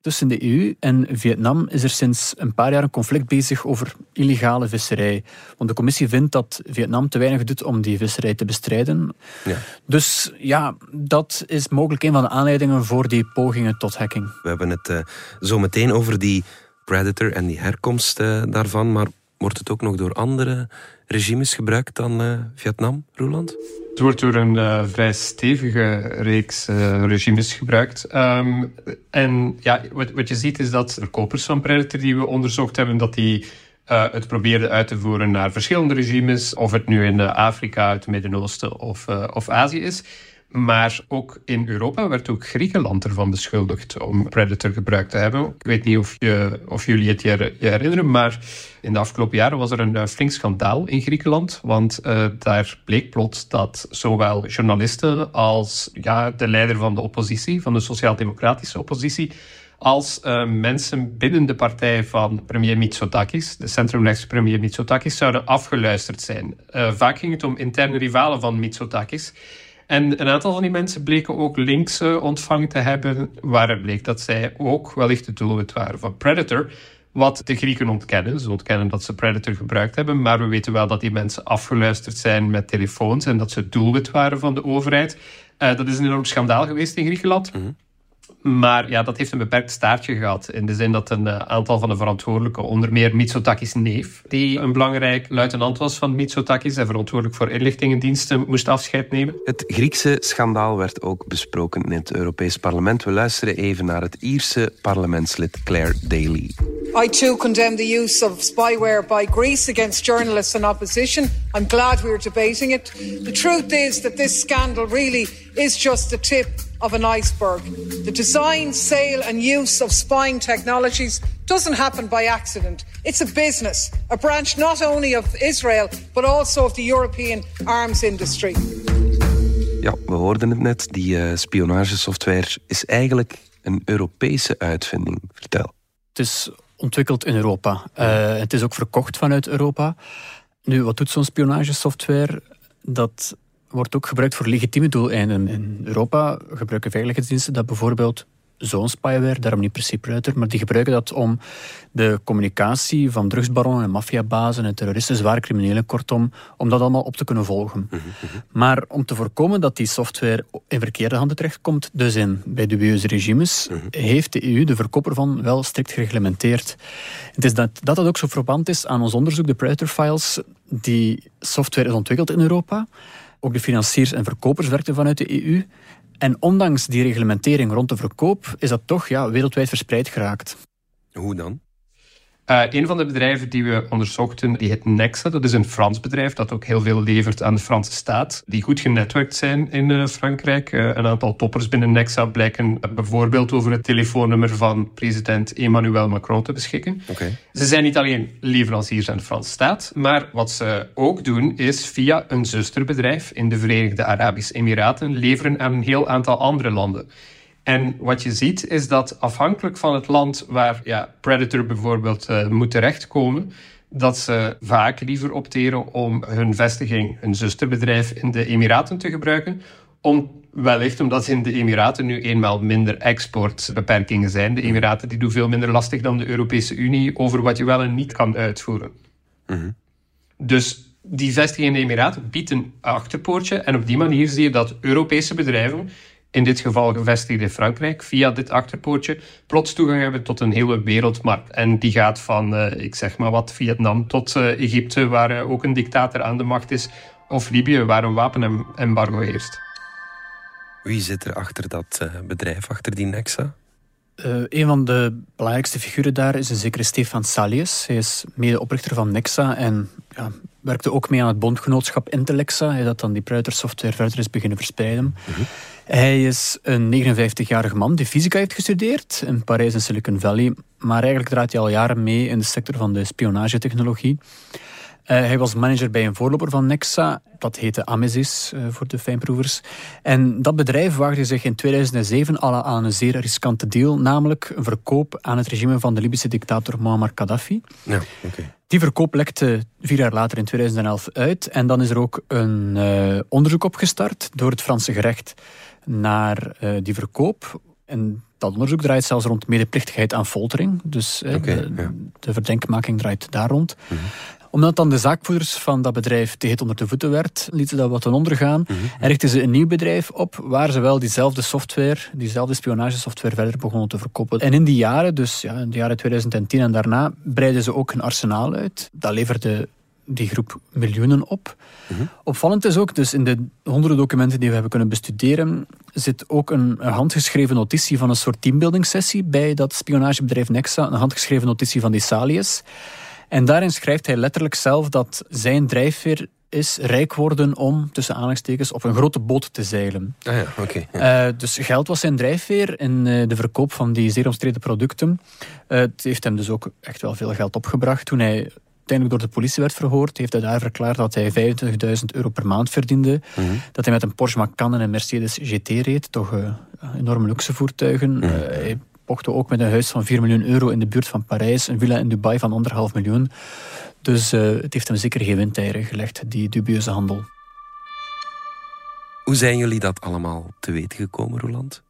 Tussen 0.04 0.28
de 0.28 0.44
EU 0.44 0.76
en 0.80 1.08
Vietnam 1.12 1.68
is 1.70 1.84
er 1.84 1.90
sinds 1.90 2.34
een 2.38 2.54
paar 2.54 2.72
jaar 2.72 2.84
een 2.84 2.90
conflict 2.90 3.28
bezig 3.28 3.66
over 3.66 3.94
illegale 4.14 4.68
visserij. 4.68 5.24
Want 5.58 5.70
de 5.70 5.76
commissie 5.76 6.10
vindt 6.10 6.32
dat 6.32 6.62
Vietnam 6.66 7.10
te 7.10 7.18
weinig 7.18 7.44
doet 7.44 7.64
om 7.64 7.82
die 7.82 7.98
visserij 7.98 8.34
te 8.34 8.46
bestrijden. 8.46 9.16
Ja. 9.44 9.58
Dus 9.86 10.32
ja, 10.38 10.76
dat 10.92 11.44
is 11.46 11.68
mogelijk 11.68 12.04
een 12.04 12.12
van 12.12 12.22
de 12.22 12.30
aanleidingen 12.30 12.86
voor 12.86 13.08
die 13.08 13.26
pogingen 13.34 13.78
tot 13.78 13.98
hacking. 13.98 14.26
We 14.42 14.50
hebben 14.50 14.70
het 14.70 14.90
uh, 14.90 15.00
zo 15.40 15.60
meteen 15.60 15.92
over 15.92 16.20
die 16.20 16.44
Predator 16.86 17.32
en 17.32 17.48
die 17.48 17.60
herkomst 17.60 18.20
uh, 18.20 18.44
daarvan. 18.50 18.92
Maar 18.92 19.08
wordt 19.38 19.58
het 19.58 19.70
ook 19.70 19.82
nog 19.82 19.96
door 19.96 20.14
andere 20.14 20.70
regimes 21.14 21.54
gebruikt 21.54 21.96
dan 21.96 22.22
uh, 22.22 22.40
Vietnam, 22.56 23.06
Roland? 23.14 23.56
Het 23.90 24.00
wordt 24.00 24.20
door 24.20 24.36
een 24.36 24.56
uh, 24.56 24.84
vrij 24.86 25.14
stevige 25.14 25.98
reeks 26.08 26.70
uh, 26.70 27.06
regimes 27.06 27.54
gebruikt. 27.54 28.16
Um, 28.16 28.74
en 29.10 29.58
ja, 29.60 29.82
wat, 29.92 30.12
wat 30.12 30.28
je 30.28 30.36
ziet 30.36 30.60
is 30.60 30.70
dat 30.70 30.94
verkopers 30.94 31.44
van 31.44 31.62
Predator 31.62 32.00
die 32.00 32.16
we 32.16 32.28
onderzocht 32.28 32.76
hebben, 32.76 32.98
dat 32.98 33.14
die 33.14 33.46
het 33.86 34.28
probeerden 34.28 34.70
uit 34.70 34.88
te 34.88 34.98
voeren 34.98 35.32
naar 35.32 35.52
verschillende 35.52 35.94
regimes, 35.94 36.56
of 36.56 36.72
het 36.72 36.88
nu 36.88 37.06
in 37.06 37.20
Afrika, 37.20 37.92
het 37.92 38.08
Midden-Oosten 38.08 38.80
of, 38.80 39.08
of 39.34 39.50
Azië 39.50 39.80
is. 39.80 40.04
Maar 40.54 41.00
ook 41.08 41.42
in 41.46 41.68
Europa 41.68 42.08
werd 42.08 42.30
ook 42.30 42.48
Griekenland 42.48 43.04
ervan 43.04 43.30
beschuldigd 43.30 44.02
om 44.02 44.30
Predator 44.30 44.72
gebruikt 44.72 45.10
te 45.10 45.18
hebben. 45.18 45.46
Ik 45.46 45.66
weet 45.66 45.84
niet 45.84 45.98
of, 45.98 46.16
je, 46.20 46.60
of 46.68 46.86
jullie 46.86 47.08
het 47.08 47.22
je, 47.22 47.56
herinneren, 47.60 48.12
maar 48.12 48.40
in 48.82 48.94
de 48.94 49.00
afgelopen 49.00 49.38
jaren 49.38 49.58
was 49.58 49.72
er 49.72 49.80
een 49.80 49.96
uh, 49.96 50.06
flink 50.06 50.32
schandaal 50.32 50.88
in 50.88 51.02
Griekenland. 51.02 51.60
Want 51.64 52.00
uh, 52.06 52.26
daar 52.40 52.80
bleek 52.86 53.10
plots 53.10 53.48
dat 53.48 53.88
zowel 53.90 54.48
journalisten 54.48 55.32
als 55.32 55.90
ja, 55.94 56.32
de 56.32 56.48
leider 56.48 56.76
van 56.76 56.96
de 56.96 57.02
oppositie, 57.02 57.62
van 57.62 57.74
de 57.74 57.80
sociaal-democratische 57.80 58.80
oppositie, 58.80 59.32
als 59.78 60.20
uh, 60.24 60.46
mensen 60.46 61.18
binnen 61.18 61.46
de 61.46 61.56
partij 61.56 62.04
van 62.04 62.46
premier 62.46 62.78
Mitsotakis, 62.78 63.58
de 63.58 63.68
centrumrechtse 63.68 64.28
premier 64.28 64.60
Mitsotakis, 64.60 65.18
zouden 65.18 65.46
afgeluisterd 65.46 66.22
zijn. 66.22 66.56
Vaak 66.72 67.20
ging 67.20 67.32
het 67.32 67.44
om 67.44 67.58
interne 67.58 67.98
rivalen 67.98 68.42
van 68.42 68.60
Mitsotakis. 68.60 69.34
En 69.94 70.22
een 70.22 70.28
aantal 70.28 70.52
van 70.52 70.62
die 70.62 70.72
mensen 70.72 71.04
bleken 71.04 71.38
ook 71.38 71.58
links 71.58 72.02
ontvangen 72.02 72.68
te 72.68 72.80
hebben, 72.80 73.30
waaruit 73.42 73.82
bleek 73.82 74.04
dat 74.04 74.22
zij 74.22 74.54
ook 74.58 74.94
wellicht 74.94 75.26
het 75.26 75.38
doelwit 75.38 75.74
waren 75.74 76.00
van 76.00 76.18
Predator. 76.18 76.72
Wat 77.12 77.42
de 77.46 77.56
Grieken 77.56 77.90
ontkennen. 77.90 78.40
Ze 78.40 78.52
ontkennen 78.52 78.88
dat 78.88 79.04
ze 79.04 79.16
Predator 79.16 79.56
gebruikt 79.56 79.96
hebben, 79.96 80.22
maar 80.22 80.40
we 80.40 80.46
weten 80.46 80.74
wel 80.74 80.88
dat 80.88 81.02
die 81.02 81.12
mensen 81.12 81.44
afgeluisterd 81.44 82.18
zijn 82.18 82.50
met 82.50 82.68
telefoons 82.68 83.26
en 83.26 83.38
dat 83.38 83.52
ze 83.52 83.60
het 83.60 83.72
doelwit 83.72 84.12
waren 84.12 84.40
van 84.40 84.54
de 84.54 84.64
overheid. 84.64 85.18
dat 85.58 85.88
is 85.88 85.98
een 85.98 86.06
enorm 86.06 86.26
schandaal 86.26 86.66
geweest 86.66 86.98
in 86.98 87.06
Griekenland. 87.06 87.52
-hmm. 87.52 87.76
Maar 88.44 88.90
ja, 88.90 89.04
dat 89.04 89.18
heeft 89.18 89.32
een 89.32 89.38
beperkt 89.38 89.72
staartje 89.72 90.16
gehad. 90.16 90.50
In 90.52 90.66
de 90.66 90.76
zin 90.76 90.92
dat 90.92 91.10
een 91.10 91.26
uh, 91.26 91.38
aantal 91.38 91.80
van 91.80 91.90
de 91.90 91.98
verantwoordelijken, 91.98 92.64
onder 92.64 92.92
meer 92.92 93.16
Mitsotakis' 93.16 93.74
neef, 93.74 94.22
die 94.28 94.60
een 94.60 94.74
belangrijk 94.74 95.26
luitenant 95.30 95.78
was 95.78 95.98
van 95.98 96.16
Mitsotakis 96.16 96.78
en 96.78 96.86
verantwoordelijk 96.86 97.38
voor 97.38 97.50
inlichtingendiensten, 97.50 98.46
moest 98.48 98.68
afscheid 98.68 99.12
nemen. 99.12 99.36
Het 99.44 99.64
Griekse 99.68 100.18
schandaal 100.20 100.78
werd 100.78 101.02
ook 101.02 101.28
besproken 101.28 101.82
in 101.82 101.92
het 101.92 102.16
Europees 102.16 102.58
Parlement. 102.58 103.04
We 103.04 103.12
luisteren 103.12 103.56
even 103.56 103.86
naar 103.86 104.02
het 104.02 104.18
Ierse 104.20 104.74
parlementslid 104.82 105.64
Claire 105.64 105.94
Daly. 106.02 106.52
I 107.04 107.10
too 107.10 107.36
condemn 107.36 107.76
the 107.76 108.00
use 108.02 108.26
of 108.26 108.42
spyware 108.42 109.04
by 109.08 109.26
Greece 109.32 109.72
against 109.72 110.06
journalists 110.06 110.56
and 110.56 110.66
opposition. 110.66 111.30
I'm 111.58 111.68
glad 111.68 112.02
we're 112.02 112.22
debating 112.24 112.72
it. 112.72 112.94
The 113.24 113.32
truth 113.32 113.72
is 113.72 114.02
that 114.02 114.16
this 114.16 114.40
scandal 114.40 114.88
really 114.88 115.28
is 115.54 115.84
just 115.84 116.10
the 116.10 116.20
tip 116.20 116.48
of 116.84 116.94
an 116.94 117.06
iceberg. 117.18 117.62
The 118.04 118.12
design, 118.12 118.74
sale, 118.74 119.24
and 119.24 119.42
use 119.42 119.84
of 119.84 119.92
spying 119.92 120.42
technologies 120.42 121.22
doesn't 121.46 121.76
happen 121.76 122.08
by 122.08 122.26
accident. 122.26 122.86
It's 123.02 123.22
a 123.22 123.26
business, 123.26 123.92
a 124.08 124.18
branch 124.18 124.58
not 124.58 124.82
only 124.82 125.16
of 125.16 125.26
Israel, 125.42 125.90
but 126.14 126.26
also 126.26 126.64
of 126.64 126.74
the 126.74 126.84
European 126.84 127.44
arms 127.64 128.04
industry. 128.04 128.56
Ja, 129.82 129.96
we 130.06 130.14
hoorden 130.14 130.50
het 130.50 130.60
net. 130.60 130.88
Die 130.92 131.18
uh, 131.18 131.36
spionagesoftware 131.36 132.58
is 132.68 132.86
eigenlijk 132.86 133.38
een 133.62 133.82
Europese 133.86 134.56
uitvinding. 134.58 135.22
Vertel. 135.34 135.74
Het 136.10 136.20
is 136.20 136.50
ontwikkeld 136.76 137.26
in 137.26 137.36
Europa. 137.36 137.84
Uh, 138.00 138.38
het 138.38 138.54
is 138.54 138.64
ook 138.64 138.74
verkocht 138.74 139.18
vanuit 139.18 139.48
Europa. 139.48 139.96
Nu, 140.64 140.84
wat 140.84 140.98
doet 140.98 141.10
zo'n 141.10 141.24
spionagesoftware? 141.24 142.42
Dat 142.82 143.36
wordt 143.74 143.96
ook 143.96 144.06
gebruikt 144.06 144.36
voor 144.36 144.48
legitieme 144.48 144.90
doeleinden. 144.90 145.48
In 145.48 145.82
Europa 145.84 146.40
gebruiken 146.54 146.92
veiligheidsdiensten 146.92 147.54
dat 147.54 147.66
bijvoorbeeld 147.66 148.26
zo'n 148.66 148.90
spyware, 148.90 149.40
daarom 149.40 149.60
niet 149.60 149.72
per 149.72 149.82
se 149.82 149.98
Pruiter, 149.98 150.38
maar 150.38 150.48
die 150.48 150.60
gebruiken 150.60 150.94
dat 150.94 151.14
om 151.14 151.40
de 151.92 152.20
communicatie 152.24 153.12
van 153.12 153.30
drugsbaronnen 153.30 153.84
en 153.84 153.90
maffiabazen 153.90 154.66
en 154.66 154.76
terroristen, 154.76 155.16
zware 155.16 155.40
criminelen, 155.40 155.86
kortom, 155.86 156.32
om 156.58 156.70
dat 156.70 156.82
allemaal 156.82 157.02
op 157.02 157.16
te 157.16 157.24
kunnen 157.24 157.46
volgen. 157.46 157.88
Mhm, 157.90 157.96
mhm. 157.96 158.38
Maar 158.52 158.84
om 158.88 159.06
te 159.06 159.16
voorkomen 159.16 159.62
dat 159.62 159.76
die 159.76 159.88
software 159.88 160.46
in 160.68 160.80
verkeerde 160.80 161.16
handen 161.16 161.36
terechtkomt, 161.36 161.90
dus 161.94 162.16
in 162.16 162.42
bij 162.46 162.66
dubieuze 162.66 163.08
regimes, 163.08 163.68
mhm. 163.70 163.80
heeft 163.90 164.34
de 164.34 164.54
EU 164.54 164.64
de 164.64 164.76
verkoper 164.76 165.14
van 165.14 165.42
wel 165.42 165.64
strikt 165.64 165.92
gereglementeerd. 165.92 166.76
Het 167.34 167.46
is 167.46 167.54
dat, 167.54 167.70
dat 167.82 167.96
dat 167.96 168.06
ook 168.06 168.18
zo 168.18 168.28
verband 168.28 168.70
is 168.70 168.88
aan 168.88 169.02
ons 169.02 169.14
onderzoek, 169.14 169.48
de 169.48 169.54
Pruiter 169.54 169.88
Files. 169.88 170.42
Die 170.70 171.24
software 171.40 171.88
is 171.88 171.94
ontwikkeld 171.94 172.32
in 172.32 172.40
Europa. 172.40 172.88
Ook 173.46 173.54
de 173.54 173.60
financiers 173.60 174.12
en 174.12 174.24
verkopers 174.24 174.68
werkten 174.68 174.96
vanuit 174.96 175.18
de 175.18 175.46
EU. 175.46 175.66
En 176.18 176.42
ondanks 176.42 176.88
die 176.88 177.04
reglementering 177.04 177.72
rond 177.72 177.90
de 177.90 177.98
verkoop 177.98 178.56
is 178.58 178.70
dat 178.70 178.82
toch 178.86 179.08
ja, 179.08 179.30
wereldwijd 179.30 179.70
verspreid 179.70 180.08
geraakt. 180.08 180.58
Hoe 181.12 181.36
dan? 181.36 181.60
Uh, 182.52 182.62
een 182.70 182.88
van 182.88 182.98
de 182.98 183.06
bedrijven 183.06 183.50
die 183.50 183.64
we 183.64 183.86
onderzochten, 183.90 184.54
die 184.54 184.70
heet 184.70 184.86
Nexa. 184.86 185.30
Dat 185.30 185.44
is 185.44 185.54
een 185.54 185.66
Frans 185.66 186.00
bedrijf 186.00 186.34
dat 186.34 186.52
ook 186.52 186.66
heel 186.66 186.82
veel 186.82 187.04
levert 187.04 187.44
aan 187.44 187.56
de 187.56 187.62
Franse 187.62 187.92
staat. 187.92 188.44
Die 188.46 188.62
goed 188.62 188.80
genetwerkt 188.80 189.36
zijn 189.36 189.72
in 189.72 189.90
uh, 189.90 190.08
Frankrijk. 190.08 190.72
Uh, 190.72 190.86
een 190.86 191.08
aantal 191.08 191.36
toppers 191.36 191.70
binnen 191.70 191.92
Nexa 191.92 192.26
blijken 192.26 192.80
bijvoorbeeld 192.96 193.52
over 193.52 193.72
het 193.72 193.84
telefoonnummer 193.84 194.50
van 194.50 194.94
president 194.94 195.54
Emmanuel 195.54 196.10
Macron 196.10 196.44
te 196.44 196.52
beschikken. 196.52 197.02
Okay. 197.08 197.38
Ze 197.54 197.66
zijn 197.66 197.84
niet 197.84 197.98
alleen 197.98 198.30
leveranciers 198.40 199.10
aan 199.10 199.18
de 199.18 199.24
Franse 199.24 199.50
staat, 199.50 199.92
maar 199.96 200.30
wat 200.32 200.52
ze 200.52 200.88
ook 200.94 201.24
doen 201.24 201.58
is 201.58 201.86
via 201.86 202.26
een 202.28 202.46
zusterbedrijf 202.46 203.32
in 203.32 203.50
de 203.50 203.58
Verenigde 203.58 204.06
Arabische 204.06 204.54
Emiraten 204.54 205.18
leveren 205.18 205.60
aan 205.60 205.74
een 205.74 205.84
heel 205.84 206.08
aantal 206.08 206.40
andere 206.40 206.72
landen. 206.72 207.10
En 207.64 207.96
wat 208.00 208.24
je 208.24 208.32
ziet 208.32 208.68
is 208.68 208.88
dat 208.88 209.20
afhankelijk 209.20 209.78
van 209.78 209.94
het 209.94 210.08
land 210.08 210.46
waar 210.48 210.82
ja, 210.84 211.14
Predator 211.20 211.66
bijvoorbeeld 211.66 212.30
uh, 212.30 212.48
moet 212.48 212.72
terechtkomen, 212.72 213.52
dat 213.90 214.18
ze 214.18 214.58
vaak 214.62 215.00
liever 215.00 215.32
opteren 215.32 215.94
om 215.94 216.24
hun 216.28 216.56
vestiging, 216.56 217.18
hun 217.20 217.36
zusterbedrijf 217.36 218.12
in 218.12 218.32
de 218.32 218.46
Emiraten 218.46 218.98
te 218.98 219.10
gebruiken, 219.10 219.62
om 220.02 220.32
wellicht 220.52 221.00
omdat 221.00 221.28
in 221.28 221.44
de 221.44 221.54
Emiraten 221.54 222.06
nu 222.06 222.22
eenmaal 222.22 222.60
minder 222.60 222.98
exportbeperkingen 222.98 224.30
zijn. 224.30 224.54
De 224.54 224.62
Emiraten 224.62 225.10
die 225.10 225.18
doen 225.18 225.32
veel 225.32 225.50
minder 225.50 225.72
lastig 225.72 226.02
dan 226.02 226.18
de 226.18 226.28
Europese 226.28 226.76
Unie 226.76 227.18
over 227.18 227.42
wat 227.42 227.58
je 227.58 227.64
wel 227.64 227.82
en 227.82 227.96
niet 227.96 228.14
kan 228.14 228.36
uitvoeren. 228.38 228.92
Mhm. 229.48 229.70
Dus 230.38 230.96
die 231.02 231.34
vestiging 231.34 231.68
in 231.68 231.74
de 231.74 231.80
Emiraten 231.80 232.30
biedt 232.30 232.50
een 232.50 232.74
achterpoortje 232.82 233.58
en 233.58 233.76
op 233.76 233.86
die 233.86 233.98
manier 233.98 234.28
zie 234.28 234.44
je 234.44 234.50
dat 234.50 234.76
Europese 234.82 235.34
bedrijven 235.34 235.90
in 236.34 236.44
dit 236.44 236.60
geval 236.60 236.94
gevestigd 236.94 237.42
in 237.42 237.50
Frankrijk, 237.50 238.04
via 238.04 238.32
dit 238.32 238.50
achterpoortje, 238.50 239.20
plots 239.48 239.74
toegang 239.74 240.02
hebben 240.02 240.24
tot 240.24 240.40
een 240.40 240.52
hele 240.52 240.82
wereldmarkt. 240.82 241.52
En 241.52 241.80
die 241.80 241.92
gaat 241.92 242.20
van, 242.20 242.54
uh, 242.54 242.72
ik 242.76 242.96
zeg 242.96 243.18
maar 243.18 243.32
wat, 243.32 243.54
Vietnam 243.54 244.08
tot 244.08 244.36
uh, 244.36 244.62
Egypte, 244.62 245.08
waar 245.08 245.32
uh, 245.32 245.52
ook 245.52 245.64
een 245.64 245.74
dictator 245.74 246.24
aan 246.24 246.38
de 246.38 246.44
macht 246.44 246.72
is, 246.72 246.90
of 247.28 247.50
Libië, 247.50 247.84
waar 247.84 248.04
een 248.04 248.14
wapenembargo 248.14 249.20
heerst. 249.20 249.60
Wie 250.84 251.02
zit 251.02 251.26
er 251.26 251.34
achter 251.34 251.68
dat 251.68 252.10
bedrijf, 252.28 252.70
achter 252.70 252.96
die 252.96 253.06
Nexa? 253.06 253.54
een 254.50 254.68
van 254.68 254.86
de 254.86 255.22
belangrijkste 255.36 255.80
figuren 255.80 256.14
daar 256.14 256.36
is 256.36 256.50
een 256.50 256.56
zekere 256.56 256.84
Stefan 256.84 257.24
Salius. 257.24 257.88
Hij 257.88 257.96
is 257.96 258.24
medeoprichter 258.36 258.96
van 258.96 259.12
Nexa 259.12 259.56
en 259.56 259.90
ja, 260.16 260.32
werkte 260.64 260.92
ook 260.92 261.10
mee 261.10 261.22
aan 261.22 261.28
het 261.28 261.40
bondgenootschap 261.40 262.10
Intelexa, 262.10 262.72
hij 262.72 262.84
dat 262.84 263.00
dan 263.00 263.14
die 263.14 263.22
Pruiter 263.22 263.54
software 263.54 263.94
verder 263.94 264.20
is 264.20 264.30
beginnen 264.30 264.58
verspreiden. 264.58 265.16
Mhm. 265.26 265.42
Hij 265.84 266.24
is 266.24 266.58
een 266.62 266.90
59-jarige 266.90 267.76
man 267.76 267.96
die 267.96 268.06
fysica 268.06 268.38
heeft 268.38 268.54
gestudeerd 268.54 269.24
in 269.26 269.44
Parijs 269.44 269.74
en 269.74 269.82
Silicon 269.82 270.20
Valley, 270.20 270.54
maar 270.78 271.00
eigenlijk 271.00 271.30
draait 271.30 271.52
hij 271.52 271.62
al 271.62 271.70
jaren 271.70 272.04
mee 272.04 272.28
in 272.28 272.40
de 272.40 272.46
sector 272.46 272.76
van 272.76 272.94
de 272.94 273.04
spionagetechnologie. 273.04 274.18
Uh, 275.04 275.18
hij 275.18 275.38
was 275.38 275.56
manager 275.56 275.90
bij 275.90 276.06
een 276.06 276.16
voorloper 276.16 276.50
van 276.50 276.66
Nexa, 276.66 277.22
dat 277.38 277.56
heette 277.56 277.86
Amesis 277.86 278.52
uh, 278.56 278.68
voor 278.70 278.88
de 278.88 279.00
fijnproevers. 279.00 279.62
En 280.02 280.42
dat 280.42 280.56
bedrijf 280.56 280.96
waagde 280.96 281.26
zich 281.26 281.44
in 281.44 281.56
2007 281.56 282.40
al 282.40 282.64
aan 282.64 282.84
een 282.84 282.94
zeer 282.94 283.20
riskante 283.20 283.68
deal, 283.68 284.00
namelijk 284.00 284.52
een 284.56 284.64
verkoop 284.64 285.18
aan 285.22 285.38
het 285.38 285.48
regime 285.48 285.80
van 285.80 285.94
de 285.94 286.02
Libische 286.02 286.28
dictator 286.28 286.82
Muammar 286.82 287.12
Gaddafi. 287.16 287.62
Ja, 287.84 288.00
okay. 288.24 288.54
Die 288.68 288.80
verkoop 288.80 289.14
lekte 289.14 289.64
vier 289.82 289.98
jaar 289.98 290.14
later 290.14 290.38
in 290.38 290.46
2011 290.46 291.10
uit 291.14 291.48
en 291.48 291.68
dan 291.68 291.82
is 291.82 291.90
er 291.90 291.98
ook 291.98 292.22
een 292.28 292.76
uh, 292.76 293.20
onderzoek 293.30 293.64
opgestart 293.64 294.30
door 294.34 294.50
het 294.50 294.62
Franse 294.62 294.94
gerecht 294.94 295.34
naar 295.86 296.56
die 296.84 296.94
verkoop. 296.94 297.62
En 297.86 298.24
dat 298.38 298.54
onderzoek 298.54 298.82
draait 298.82 299.04
zelfs 299.04 299.26
rond 299.26 299.48
medeplichtigheid 299.48 300.14
aan 300.14 300.26
foltering. 300.26 300.82
Dus 300.84 301.24
okay, 301.26 301.40
de, 301.42 301.72
ja. 301.76 301.92
de 302.20 302.34
verdenkmaking 302.34 302.98
draait 303.00 303.32
daar 303.32 303.50
rond. 303.50 303.76
Mm 303.88 303.98
-hmm 303.98 304.06
omdat 304.54 304.76
dan 304.76 304.90
de 304.90 304.98
zaakvoerders 304.98 305.54
van 305.54 305.82
dat 305.82 305.94
bedrijf 305.94 306.36
te 306.36 306.48
hit 306.48 306.62
onder 306.62 306.76
de 306.76 306.88
voeten 306.88 307.10
werd, 307.10 307.48
lieten 307.52 307.78
ze 307.78 307.84
dat 307.84 307.90
wat 307.90 308.02
ten 308.02 308.14
onder 308.14 308.36
gaan. 308.36 308.60
Mm 308.60 308.76
-hmm. 308.76 308.90
En 309.00 309.08
richtten 309.08 309.30
ze 309.30 309.44
een 309.44 309.52
nieuw 309.52 309.68
bedrijf 309.68 310.10
op, 310.10 310.36
waar 310.44 310.72
ze 310.72 310.80
wel 310.80 311.00
diezelfde 311.00 311.42
software, 311.42 312.00
diezelfde 312.14 312.54
spionagesoftware 312.54 313.36
verder 313.36 313.58
begonnen 313.58 313.90
te 313.90 313.98
verkopen. 313.98 314.40
En 314.40 314.54
in 314.54 314.64
die 314.64 314.76
jaren, 314.76 315.16
dus 315.16 315.42
ja, 315.42 315.54
in 315.54 315.70
de 315.70 315.78
jaren 315.78 315.98
2010 315.98 316.60
en 316.60 316.72
daarna, 316.72 317.12
breidden 317.24 317.64
ze 317.64 317.74
ook 317.74 317.92
een 317.92 318.02
arsenaal 318.02 318.54
uit. 318.54 318.90
Dat 318.92 319.14
leverde 319.14 319.68
die 320.06 320.30
groep 320.30 320.60
miljoenen 320.72 321.28
op. 321.28 321.56
Mm 321.88 321.98
-hmm. 321.98 322.10
Opvallend 322.24 322.66
is 322.66 322.78
ook, 322.78 322.96
dus 322.96 323.14
in 323.14 323.24
de 323.24 323.38
honderden 323.64 323.98
documenten 323.98 324.38
die 324.38 324.48
we 324.48 324.54
hebben 324.54 324.72
kunnen 324.72 324.90
bestuderen, 324.90 325.68
zit 325.94 326.30
ook 326.30 326.52
een, 326.52 326.78
een 326.80 326.94
handgeschreven 326.94 327.56
notitie 327.56 327.98
van 327.98 328.10
een 328.10 328.16
soort 328.16 328.42
teambuilding-sessie 328.42 329.24
bij 329.24 329.54
dat 329.54 329.74
spionagebedrijf 329.74 330.50
Nexa, 330.50 330.88
een 330.88 330.94
handgeschreven 330.94 331.48
notitie 331.48 331.82
van 331.82 331.92
die 331.92 332.02
Salius. 332.02 332.64
En 333.30 333.46
daarin 333.46 333.72
schrijft 333.72 334.06
hij 334.06 334.16
letterlijk 334.16 334.56
zelf 334.56 334.90
dat 334.90 335.24
zijn 335.30 335.68
drijfveer 335.68 336.28
is 336.54 336.78
rijk 336.78 337.14
worden 337.14 337.58
om, 337.58 337.90
tussen 337.92 338.16
aanhalingstekens, 338.16 338.72
op 338.72 338.84
een 338.84 338.94
grote 338.94 339.20
boot 339.20 339.54
te 339.54 339.64
zeilen. 339.64 340.16
Ah 340.24 340.34
ja, 340.34 340.46
oké. 340.58 340.86
Uh, 340.92 341.38
dus 341.38 341.58
geld 341.62 341.88
was 341.88 342.00
zijn 342.00 342.16
drijfveer 342.16 342.80
in 342.80 343.06
uh, 343.06 343.28
de 343.28 343.36
verkoop 343.36 343.72
van 343.72 343.94
die 343.94 344.12
zeer 344.12 344.26
omstreden 344.26 344.62
producten. 344.62 345.20
Uh, 345.68 345.80
het 345.80 346.04
heeft 346.04 346.24
hem 346.24 346.36
dus 346.36 346.50
ook 346.50 346.70
echt 346.80 347.02
wel 347.02 347.16
veel 347.16 347.34
geld 347.34 347.56
opgebracht. 347.56 348.06
Toen 348.06 348.20
hij 348.20 348.52
uiteindelijk 348.78 349.20
door 349.20 349.30
de 349.30 349.34
politie 349.34 349.64
werd 349.64 349.76
verhoord, 349.76 350.18
heeft 350.18 350.34
hij 350.34 350.42
daar 350.42 350.60
verklaard 350.60 350.98
dat 350.98 351.14
hij 351.14 351.32
25.000 351.32 351.36
euro 352.14 352.30
per 352.30 352.48
maand 352.48 352.70
verdiende. 352.70 353.22
Mm 353.36 353.48
-hmm. 353.48 353.62
Dat 353.72 353.86
hij 353.86 353.94
met 353.94 354.04
een 354.04 354.16
Porsche 354.16 354.38
Macan 354.38 354.74
en 354.74 354.82
een 354.82 354.90
Mercedes 354.90 355.40
GT 355.42 355.70
reed, 355.70 356.12
toch 356.12 356.34
enorme 356.98 357.28
luxe 357.28 357.54
voertuigen. 357.54 358.16
Mm 358.16 358.22
-hmm. 358.22 358.30
hij 358.30 358.80
pochte 359.06 359.32
ook 359.32 359.50
met 359.50 359.60
een 359.60 359.70
huis 359.70 359.90
van 359.90 360.06
4 360.06 360.22
miljoen 360.22 360.46
euro 360.46 360.70
in 360.70 360.80
de 360.80 360.88
buurt 360.88 361.08
van 361.08 361.26
Parijs, 361.26 361.68
een 361.68 361.80
villa 361.80 361.98
in 361.98 362.10
Dubai 362.10 362.40
van 362.40 362.68
1,5 362.70 362.94
miljoen. 362.94 363.32
Dus 364.02 364.34
uh, 364.34 364.42
het 364.42 364.74
heeft 364.74 364.88
hem 364.88 364.98
zeker 364.98 365.22
geen 365.22 365.36
windeieren 365.36 365.84
gelegd, 365.84 366.32
die 366.32 366.50
dubieuze 366.50 366.92
handel. 366.92 367.24
Hoe 369.24 369.36
zijn 369.36 369.58
jullie 369.58 369.80
dat 369.80 370.02
allemaal 370.02 370.54
te 370.60 370.72
weten 370.72 370.98
gekomen, 370.98 371.40
Roland? 371.40 371.84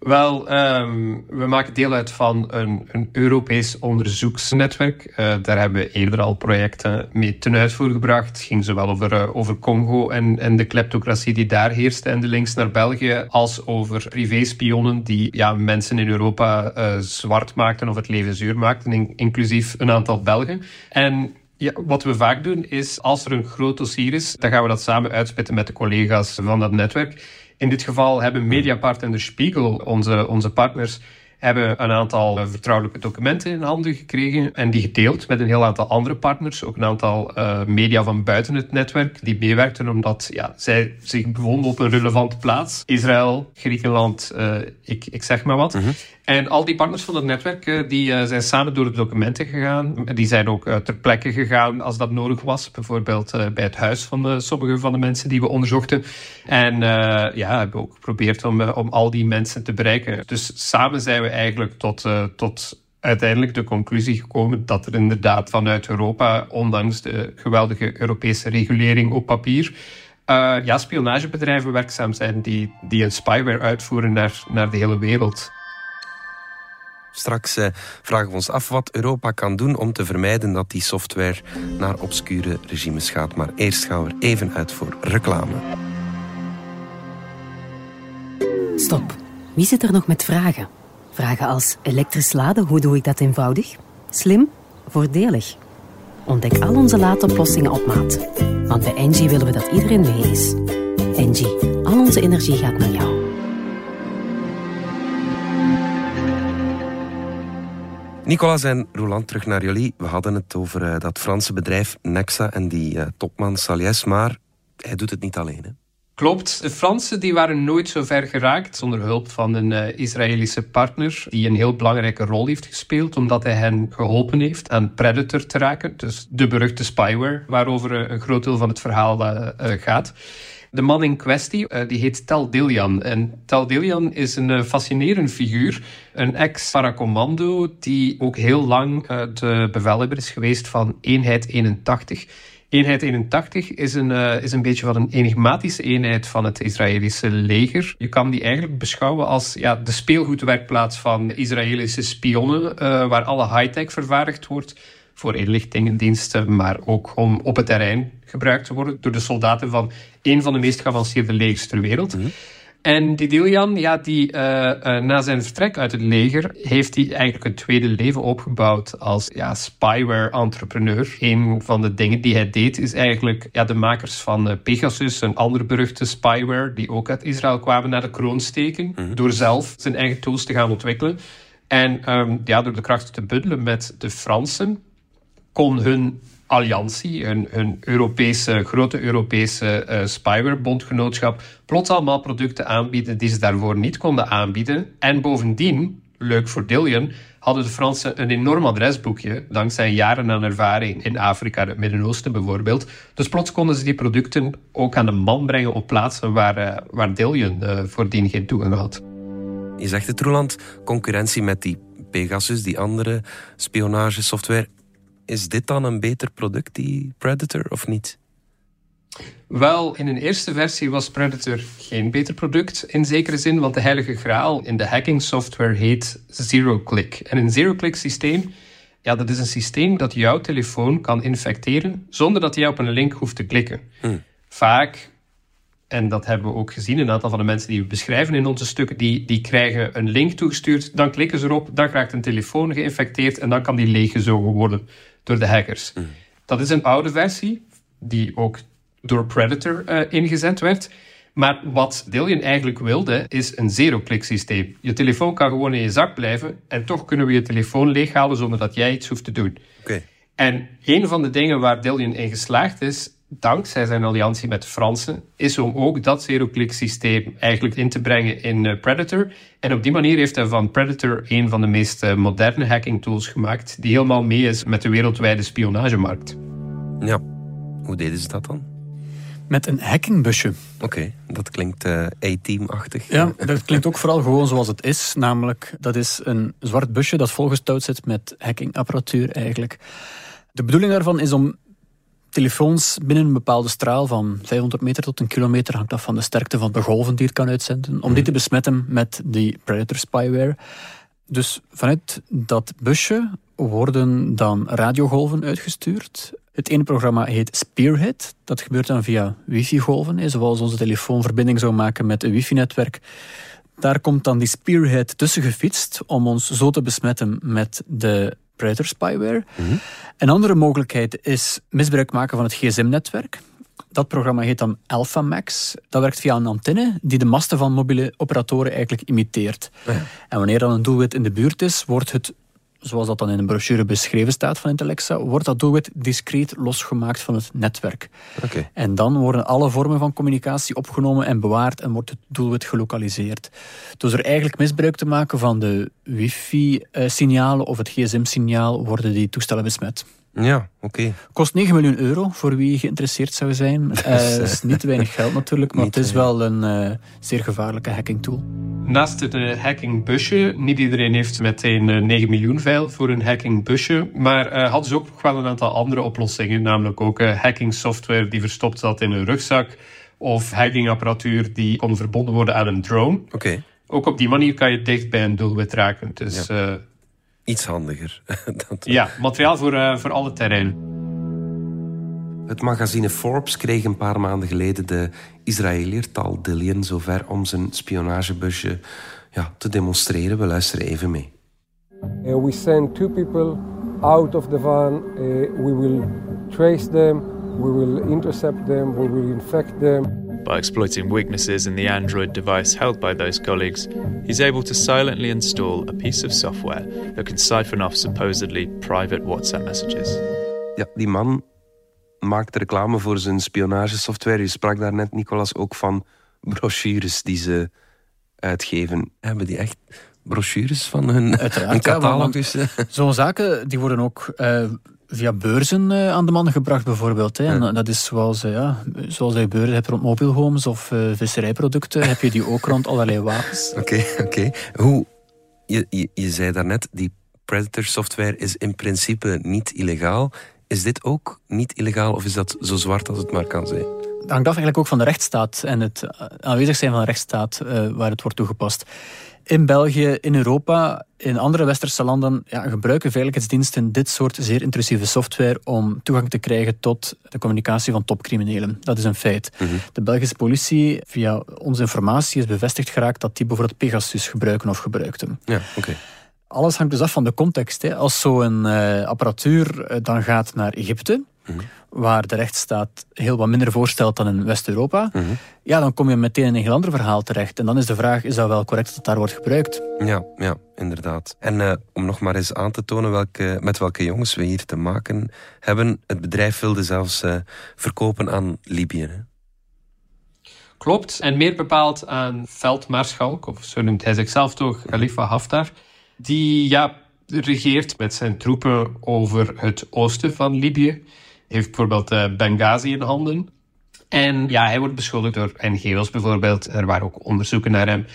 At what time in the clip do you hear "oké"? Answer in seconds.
280.80-281.12, 350.80-351.12, 373.30-373.62, 433.78-434.04, 434.12-434.22, 465.76-465.96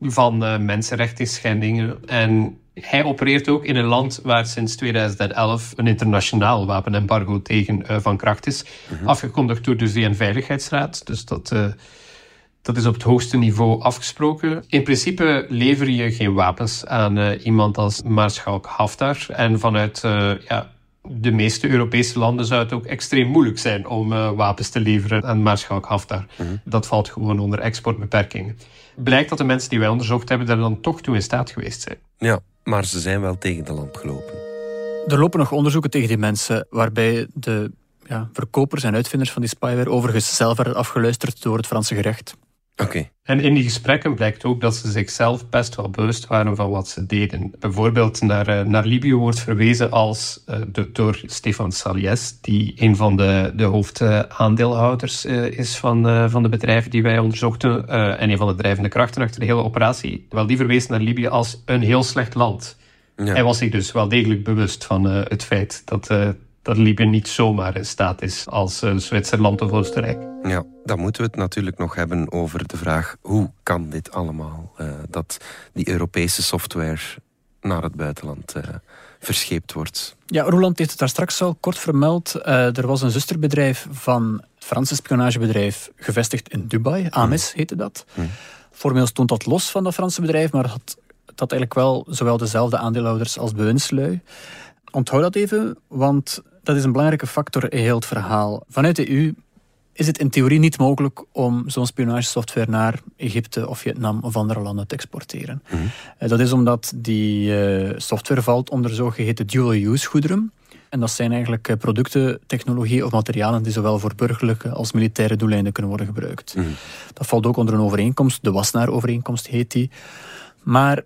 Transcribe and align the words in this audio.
van 0.00 0.44
uh, 0.44 0.58
mensenrechten 0.58 1.26
schendingen. 1.26 1.98
En 2.06 2.58
hij 2.74 3.04
opereert 3.04 3.48
ook 3.48 3.64
in 3.64 3.76
een 3.76 3.84
land 3.84 4.20
waar 4.22 4.46
sinds 4.46 4.76
2011 4.76 5.72
een 5.76 5.86
internationaal 5.86 6.66
wapenembargo 6.66 7.42
tegen 7.42 7.82
uh, 7.90 7.96
van 8.00 8.16
kracht 8.16 8.46
is. 8.46 8.64
Afgekondigd 9.04 9.64
door 9.64 9.76
de 9.76 9.88
VN-veiligheidsraad. 9.88 11.06
Dus 11.06 11.24
dat, 11.24 11.54
dat 12.62 12.76
is 12.76 12.86
op 12.86 12.94
het 12.94 13.02
hoogste 13.02 13.36
niveau 13.36 13.82
afgesproken. 13.82 14.64
In 14.68 14.82
principe 14.82 15.46
lever 15.48 15.88
je 15.88 16.12
geen 16.12 16.34
wapens 16.34 16.86
aan 16.86 17.18
uh, 17.18 17.44
iemand 17.44 17.78
als 17.78 18.02
Maarschalk 18.02 18.66
Haftar. 18.66 19.26
En 19.28 19.58
vanuit 19.58 20.00
ja, 20.48 20.74
de 21.10 21.30
meeste 21.30 21.68
Europese 21.68 22.18
landen 22.18 22.46
zou 22.46 22.62
het 22.62 22.72
ook 22.72 22.84
extreem 22.84 23.28
moeilijk 23.28 23.58
zijn 23.58 23.86
om 23.86 24.08
wapens 24.08 24.68
te 24.68 24.80
leveren 24.80 25.24
aan 25.24 25.42
Maarschalk 25.42 25.86
Haftar. 25.86 26.26
Dat 26.64 26.86
valt 26.86 27.10
gewoon 27.10 27.38
onder 27.38 27.58
exportbeperkingen. 27.58 28.58
Blijkt 28.94 29.28
dat 29.28 29.38
de 29.38 29.44
mensen 29.44 29.70
die 29.70 29.78
wij 29.78 29.88
onderzocht 29.88 30.28
hebben 30.28 30.46
daar 30.46 30.56
dan 30.56 30.80
toch 30.80 31.00
toe 31.00 31.14
in 31.14 31.22
staat 31.22 31.50
geweest 31.50 31.82
zijn. 31.82 31.96
Ja, 32.18 32.40
maar 32.64 32.84
ze 32.84 33.00
zijn 33.00 33.20
wel 33.20 33.38
tegen 33.38 33.64
de 33.64 33.72
lamp 33.72 33.96
gelopen. 33.96 34.34
Er 35.06 35.18
lopen 35.18 35.38
nog 35.38 35.52
onderzoeken 35.52 35.90
tegen 35.90 36.08
die 36.08 36.18
mensen 36.18 36.66
waarbij 36.70 37.26
de 37.34 37.70
ja, 38.08 38.28
verkopers 38.32 38.82
en 38.82 38.94
uitvinders 38.94 39.32
van 39.32 39.42
die 39.42 39.50
spyware 39.50 39.90
overigens 39.90 40.36
zelf 40.36 40.56
werden 40.56 40.74
afgeluisterd 40.74 41.42
door 41.42 41.56
het 41.56 41.66
Franse 41.66 41.94
gerecht. 41.94 42.36
Oké. 42.76 43.08
En 43.22 43.40
in 43.40 43.54
die 43.54 43.62
gesprekken 43.62 44.14
blijkt 44.14 44.44
ook 44.44 44.60
dat 44.60 44.74
ze 44.74 44.90
zichzelf 44.90 45.48
best 45.48 45.74
wel 45.74 45.90
bewust 45.90 46.26
waren 46.26 46.56
van 46.56 46.70
wat 46.70 46.88
ze 46.88 47.06
deden. 47.06 47.52
Bijvoorbeeld 47.58 48.20
naar, 48.20 48.48
eh, 48.48 48.66
naar 48.66 48.86
Libië 48.86 49.14
wordt 49.14 49.40
verwezen 49.40 49.90
als, 49.90 50.44
uh, 50.48 50.56
door 50.92 51.20
Stefan 51.26 51.72
Salies, 51.72 52.40
die 52.40 52.72
een 52.76 52.96
van 52.96 53.16
de, 53.16 53.52
de 53.56 53.64
hoofdaandeelhouders 53.64 55.26
uh, 55.26 55.58
is 55.58 55.76
van, 55.76 56.30
van 56.30 56.42
de 56.42 56.48
bedrijven 56.48 56.90
die 56.90 57.02
wij 57.02 57.18
onderzochten 57.18 57.88
en 58.18 58.30
een 58.30 58.36
van 58.36 58.48
de 58.48 58.54
drijvende 58.54 58.88
krachten 58.88 59.22
achter 59.22 59.40
de 59.40 59.46
hele 59.46 59.62
operatie. 59.62 60.26
Wel, 60.30 60.46
die 60.46 60.56
verwees 60.56 60.86
naar 60.86 61.00
Libië 61.00 61.26
als 61.26 61.62
een 61.64 61.82
heel 61.82 62.02
slecht 62.02 62.34
land. 62.34 62.76
Ja. 63.16 63.24
Hij 63.24 63.44
was 63.44 63.58
zich 63.58 63.70
dus 63.70 63.92
wel 63.92 64.08
degelijk 64.08 64.44
bewust 64.44 64.84
van 64.84 65.04
het 65.04 65.44
feit 65.44 65.82
dat 65.84 66.10
dat 66.66 66.76
Libië 66.76 67.04
niet 67.04 67.28
zomaar 67.28 67.76
in 67.76 67.86
staat 67.86 68.22
is 68.22 68.46
als 68.46 68.82
uh, 68.82 68.96
Zwitserland 68.96 69.60
of 69.60 69.70
Oostenrijk. 69.70 70.18
Ja, 70.42 70.64
dan 70.84 70.98
moeten 70.98 71.22
we 71.22 71.28
het 71.28 71.36
natuurlijk 71.36 71.78
nog 71.78 71.94
hebben 71.94 72.32
over 72.32 72.66
de 72.66 72.76
vraag 72.76 73.16
hoe 73.20 73.50
kan 73.62 73.90
dit 73.90 74.12
allemaal? 74.12 74.72
Uh, 74.80 74.88
dat 75.08 75.38
die 75.72 75.88
Europese 75.88 76.42
software 76.42 76.98
naar 77.60 77.82
het 77.82 77.94
buitenland 77.94 78.54
uh, 78.56 78.62
verscheept 79.18 79.72
wordt. 79.72 80.16
Ja, 80.26 80.42
Roland 80.42 80.78
heeft 80.78 80.90
het 80.90 80.98
daar 80.98 81.08
straks 81.08 81.42
al 81.42 81.56
kort 81.60 81.78
vermeld. 81.78 82.34
er 82.44 82.86
was 82.86 83.02
een 83.02 83.10
zusterbedrijf 83.10 83.86
van 83.90 84.42
het 84.54 84.64
Franse 84.64 84.94
spionagebedrijf 84.94 85.90
gevestigd 85.96 86.48
in 86.48 86.66
Dubai. 86.66 87.06
Amis 87.10 87.50
mm. 87.50 87.58
heette 87.58 87.76
dat. 87.76 88.04
Mm. 88.14 88.30
Formeel 88.70 89.06
stond 89.06 89.28
dat 89.28 89.46
los 89.46 89.70
van 89.70 89.84
dat 89.84 89.94
Franse 89.94 90.20
bedrijf, 90.20 90.52
maar 90.52 90.66
had 90.66 90.96
dat 91.34 91.52
eigenlijk 91.52 91.74
wel 91.74 92.06
zowel 92.08 92.36
dezelfde 92.36 92.78
aandeelhouders 92.78 93.38
als 93.38 93.52
bewindslui. 93.52 94.20
Onthoud 94.90 95.22
dat 95.22 95.34
even, 95.34 95.78
want 95.88 96.42
dat 96.66 96.76
is 96.76 96.84
een 96.84 96.92
belangrijke 96.92 97.26
factor 97.26 97.72
in 97.72 97.78
heel 97.78 97.94
het 97.94 98.06
verhaal. 98.06 98.64
Vanuit 98.68 98.96
de 98.96 99.10
EU 99.10 99.34
is 99.92 100.06
het 100.06 100.18
in 100.18 100.30
theorie 100.30 100.58
niet 100.58 100.78
mogelijk 100.78 101.24
om 101.32 101.62
zo'n 101.66 101.86
spionagesoftware 101.86 102.70
naar 102.70 103.00
Egypte 103.16 103.68
of 103.68 103.78
Vietnam 103.78 104.18
of 104.22 104.36
andere 104.36 104.60
landen 104.60 104.86
te 104.86 104.94
exporteren. 104.94 105.62
Mhm. 105.68 106.28
Dat 106.28 106.40
is 106.40 106.52
omdat 106.52 106.92
die 106.96 107.50
uh, 107.50 107.92
software 107.96 108.42
valt 108.42 108.70
onder 108.70 108.94
zogeheten 108.94 109.46
dual-use 109.46 110.06
goederen. 110.06 110.52
En 110.88 111.00
dat 111.00 111.10
zijn 111.10 111.32
eigenlijk 111.32 111.68
eh, 111.68 111.76
producten, 111.76 112.40
technologie 112.46 113.04
of 113.04 113.12
materialen 113.12 113.62
die 113.62 113.72
zowel 113.72 113.98
voor 113.98 114.12
burgerlijke 114.16 114.70
als 114.70 114.92
militaire 114.92 115.36
doeleinden 115.36 115.72
kunnen 115.72 115.90
worden 115.90 116.14
gebruikt. 116.14 116.54
Mhm. 116.56 116.66
Dat 117.12 117.26
valt 117.26 117.46
ook 117.46 117.56
onder 117.56 117.74
een 117.74 117.80
overeenkomst, 117.80 118.38
de 118.42 118.52
Wassenaar-overeenkomst 118.52 119.46
heet 119.46 119.70
die. 119.72 119.90
Maar 120.62 121.02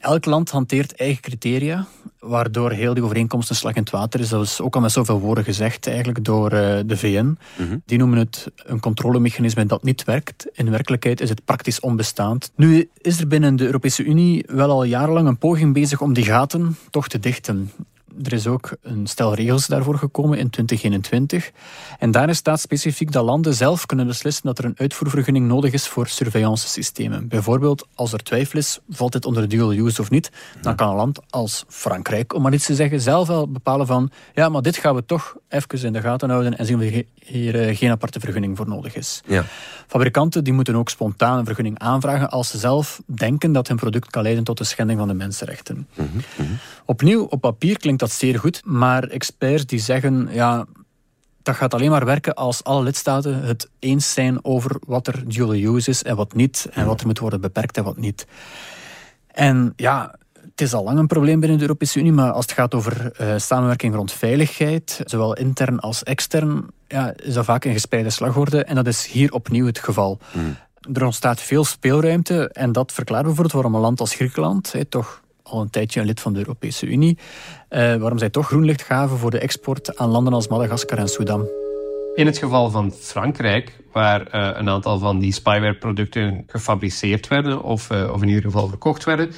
elk 0.00 0.24
land 0.24 0.50
hanteert 0.50 0.94
eigen 0.94 1.22
criteria, 1.22 1.86
waardoor 2.18 2.70
heel 2.70 2.94
die 2.94 3.02
overeenkomst 3.02 3.50
een 3.50 3.56
slag 3.56 3.74
in 3.74 3.80
het 3.80 3.90
water 3.90 4.20
is. 4.20 4.28
Dat 4.28 4.42
is 4.42 4.60
ook 4.60 4.74
al 4.74 4.80
met 4.80 4.92
zoveel 4.92 5.20
woorden 5.20 5.44
gezegd 5.44 5.86
eigenlijk 5.86 6.24
door 6.24 6.52
uh, 6.52 6.78
de 6.86 6.96
VN. 6.96 7.38
Mhm. 7.58 7.76
Die 7.84 7.98
noemen 7.98 8.18
het 8.18 8.50
een 8.56 8.80
controlemechanisme 8.80 9.66
dat 9.66 9.82
niet 9.82 10.04
werkt. 10.04 10.46
In 10.52 10.70
werkelijkheid 10.70 11.20
is 11.20 11.28
het 11.28 11.44
praktisch 11.44 11.80
onbestaand. 11.80 12.52
Nu 12.54 12.88
is 13.00 13.20
er 13.20 13.26
binnen 13.26 13.56
de 13.56 13.64
Europese 13.64 14.04
Unie 14.04 14.44
wel 14.46 14.70
al 14.70 14.84
jarenlang 14.84 15.28
een 15.28 15.38
poging 15.38 15.74
bezig 15.74 16.00
om 16.00 16.12
die 16.12 16.24
gaten 16.24 16.76
toch 16.90 17.08
te 17.08 17.18
dichten 17.18 17.70
er 18.22 18.32
is 18.32 18.46
ook 18.46 18.76
een 18.82 19.06
stel 19.06 19.34
regels 19.34 19.66
daarvoor 19.66 19.98
gekomen 19.98 20.38
in 20.38 20.50
2021. 20.50 21.50
En 21.98 22.10
daarin 22.10 22.34
staat 22.34 22.60
specifiek 22.60 23.12
dat 23.12 23.24
landen 23.24 23.54
zelf 23.54 23.86
kunnen 23.86 24.06
beslissen 24.06 24.46
dat 24.46 24.58
er 24.58 24.64
een 24.64 24.74
uitvoervergunning 24.76 25.46
nodig 25.46 25.72
is 25.72 25.88
voor 25.88 26.06
surveillance-systemen. 26.06 27.28
Bijvoorbeeld, 27.28 27.86
als 27.94 28.12
er 28.12 28.22
twijfel 28.22 28.58
is, 28.58 28.78
valt 28.88 29.12
dit 29.12 29.24
onder 29.24 29.48
dual 29.48 29.72
use 29.72 30.00
of 30.00 30.10
niet, 30.10 30.30
dan 30.60 30.76
kan 30.76 30.88
een 30.88 30.96
land 30.96 31.20
als 31.30 31.64
Frankrijk, 31.68 32.34
om 32.34 32.42
maar 32.42 32.52
iets 32.52 32.66
te 32.66 32.74
zeggen, 32.74 33.00
zelf 33.00 33.28
wel 33.28 33.48
bepalen 33.48 33.86
van 33.86 34.10
ja, 34.34 34.48
maar 34.48 34.62
dit 34.62 34.76
gaan 34.76 34.94
we 34.94 35.04
toch 35.04 35.36
even 35.48 35.84
in 35.84 35.92
de 35.92 36.00
gaten 36.00 36.30
houden 36.30 36.58
en 36.58 36.66
zien 36.66 36.76
of 36.76 36.82
er 36.82 37.04
hier 37.24 37.60
eh, 37.60 37.76
geen 37.76 37.90
aparte 37.90 38.20
vergunning 38.20 38.56
voor 38.56 38.68
nodig 38.68 38.94
is. 38.94 39.22
Ja. 39.26 39.44
Fabrikanten 39.86 40.44
die 40.44 40.52
moeten 40.52 40.74
ook 40.74 40.88
spontaan 40.88 41.38
een 41.38 41.44
vergunning 41.44 41.78
aanvragen 41.78 42.30
als 42.30 42.48
ze 42.48 42.58
zelf 42.58 43.02
denken 43.06 43.52
dat 43.52 43.68
hun 43.68 43.76
product 43.76 44.10
kan 44.10 44.22
leiden 44.22 44.44
tot 44.44 44.58
de 44.58 44.64
schending 44.64 44.98
van 44.98 45.08
de 45.08 45.14
mensenrechten. 45.14 45.88
Mhm, 45.94 46.08
mhm. 46.36 46.48
Opnieuw, 46.84 47.24
op 47.24 47.40
papier 47.40 47.78
klinkt 47.78 48.00
dat 48.00 48.05
zeer 48.12 48.38
goed, 48.38 48.62
maar 48.64 49.04
experts 49.04 49.66
die 49.66 49.78
zeggen, 49.78 50.28
ja, 50.30 50.66
dat 51.42 51.56
gaat 51.56 51.74
alleen 51.74 51.90
maar 51.90 52.04
werken 52.04 52.34
als 52.34 52.64
alle 52.64 52.82
lidstaten 52.82 53.42
het 53.42 53.68
eens 53.78 54.12
zijn 54.12 54.44
over 54.44 54.76
wat 54.86 55.06
er 55.06 55.28
dual 55.28 55.54
use 55.54 55.90
is 55.90 56.02
en 56.02 56.16
wat 56.16 56.34
niet, 56.34 56.68
en 56.72 56.86
wat 56.86 57.00
er 57.00 57.06
moet 57.06 57.18
worden 57.18 57.40
beperkt 57.40 57.76
en 57.76 57.84
wat 57.84 57.96
niet. 57.96 58.26
En 59.26 59.72
ja, 59.76 60.14
het 60.56 60.60
is 60.60 60.74
al 60.74 60.84
lang 60.84 60.98
een 60.98 61.06
probleem 61.06 61.40
binnen 61.40 61.58
de 61.58 61.64
Europese 61.64 61.98
Unie, 61.98 62.12
maar 62.12 62.32
als 62.32 62.44
het 62.44 62.54
gaat 62.54 62.74
over 62.74 63.12
uh, 63.20 63.34
samenwerking 63.36 63.94
rond 63.94 64.12
veiligheid, 64.12 65.00
zowel 65.04 65.34
intern 65.34 65.80
als 65.80 66.02
extern, 66.02 66.66
ja, 66.88 67.12
is 67.16 67.34
dat 67.34 67.44
vaak 67.44 67.64
een 67.64 67.72
gespreide 67.72 68.10
slagorde. 68.10 68.64
En 68.64 68.74
dat 68.74 68.86
is 68.86 69.06
hier 69.06 69.32
opnieuw 69.32 69.66
het 69.66 69.78
geval. 69.78 70.18
Hmm. 70.32 70.56
Er 70.92 71.04
ontstaat 71.04 71.40
veel 71.40 71.64
speelruimte 71.64 72.48
en 72.48 72.72
dat 72.72 72.92
verklaart 72.92 73.24
bijvoorbeeld 73.24 73.54
waarom 73.54 73.74
een 73.74 73.80
land 73.80 74.00
als 74.00 74.14
Griekenland, 74.14 74.74
toch 74.88 75.22
al 75.46 75.60
een 75.60 75.70
tijdje 75.70 76.00
een 76.00 76.06
lid 76.06 76.20
van 76.20 76.32
de 76.32 76.38
Europese 76.38 76.86
Unie, 76.86 77.18
uh, 77.70 77.78
waarom 77.78 78.18
zij 78.18 78.30
toch 78.30 78.46
groenlicht 78.46 78.82
gaven 78.82 79.18
voor 79.18 79.30
de 79.30 79.38
export 79.38 79.96
aan 79.96 80.08
landen 80.08 80.32
als 80.32 80.48
Madagaskar 80.48 80.98
en 80.98 81.08
Sudan. 81.08 81.48
In 82.14 82.26
het 82.26 82.38
geval 82.38 82.70
van 82.70 82.92
Frankrijk, 82.92 83.78
waar 83.92 84.20
uh, 84.20 84.50
een 84.58 84.68
aantal 84.68 84.98
van 84.98 85.18
die 85.18 85.32
spyware-producten 85.32 86.44
gefabriceerd 86.46 87.28
werden 87.28 87.62
of, 87.62 87.90
uh, 87.90 88.10
of 88.12 88.22
in 88.22 88.28
ieder 88.28 88.42
geval 88.42 88.68
verkocht 88.68 89.04
werden, 89.04 89.30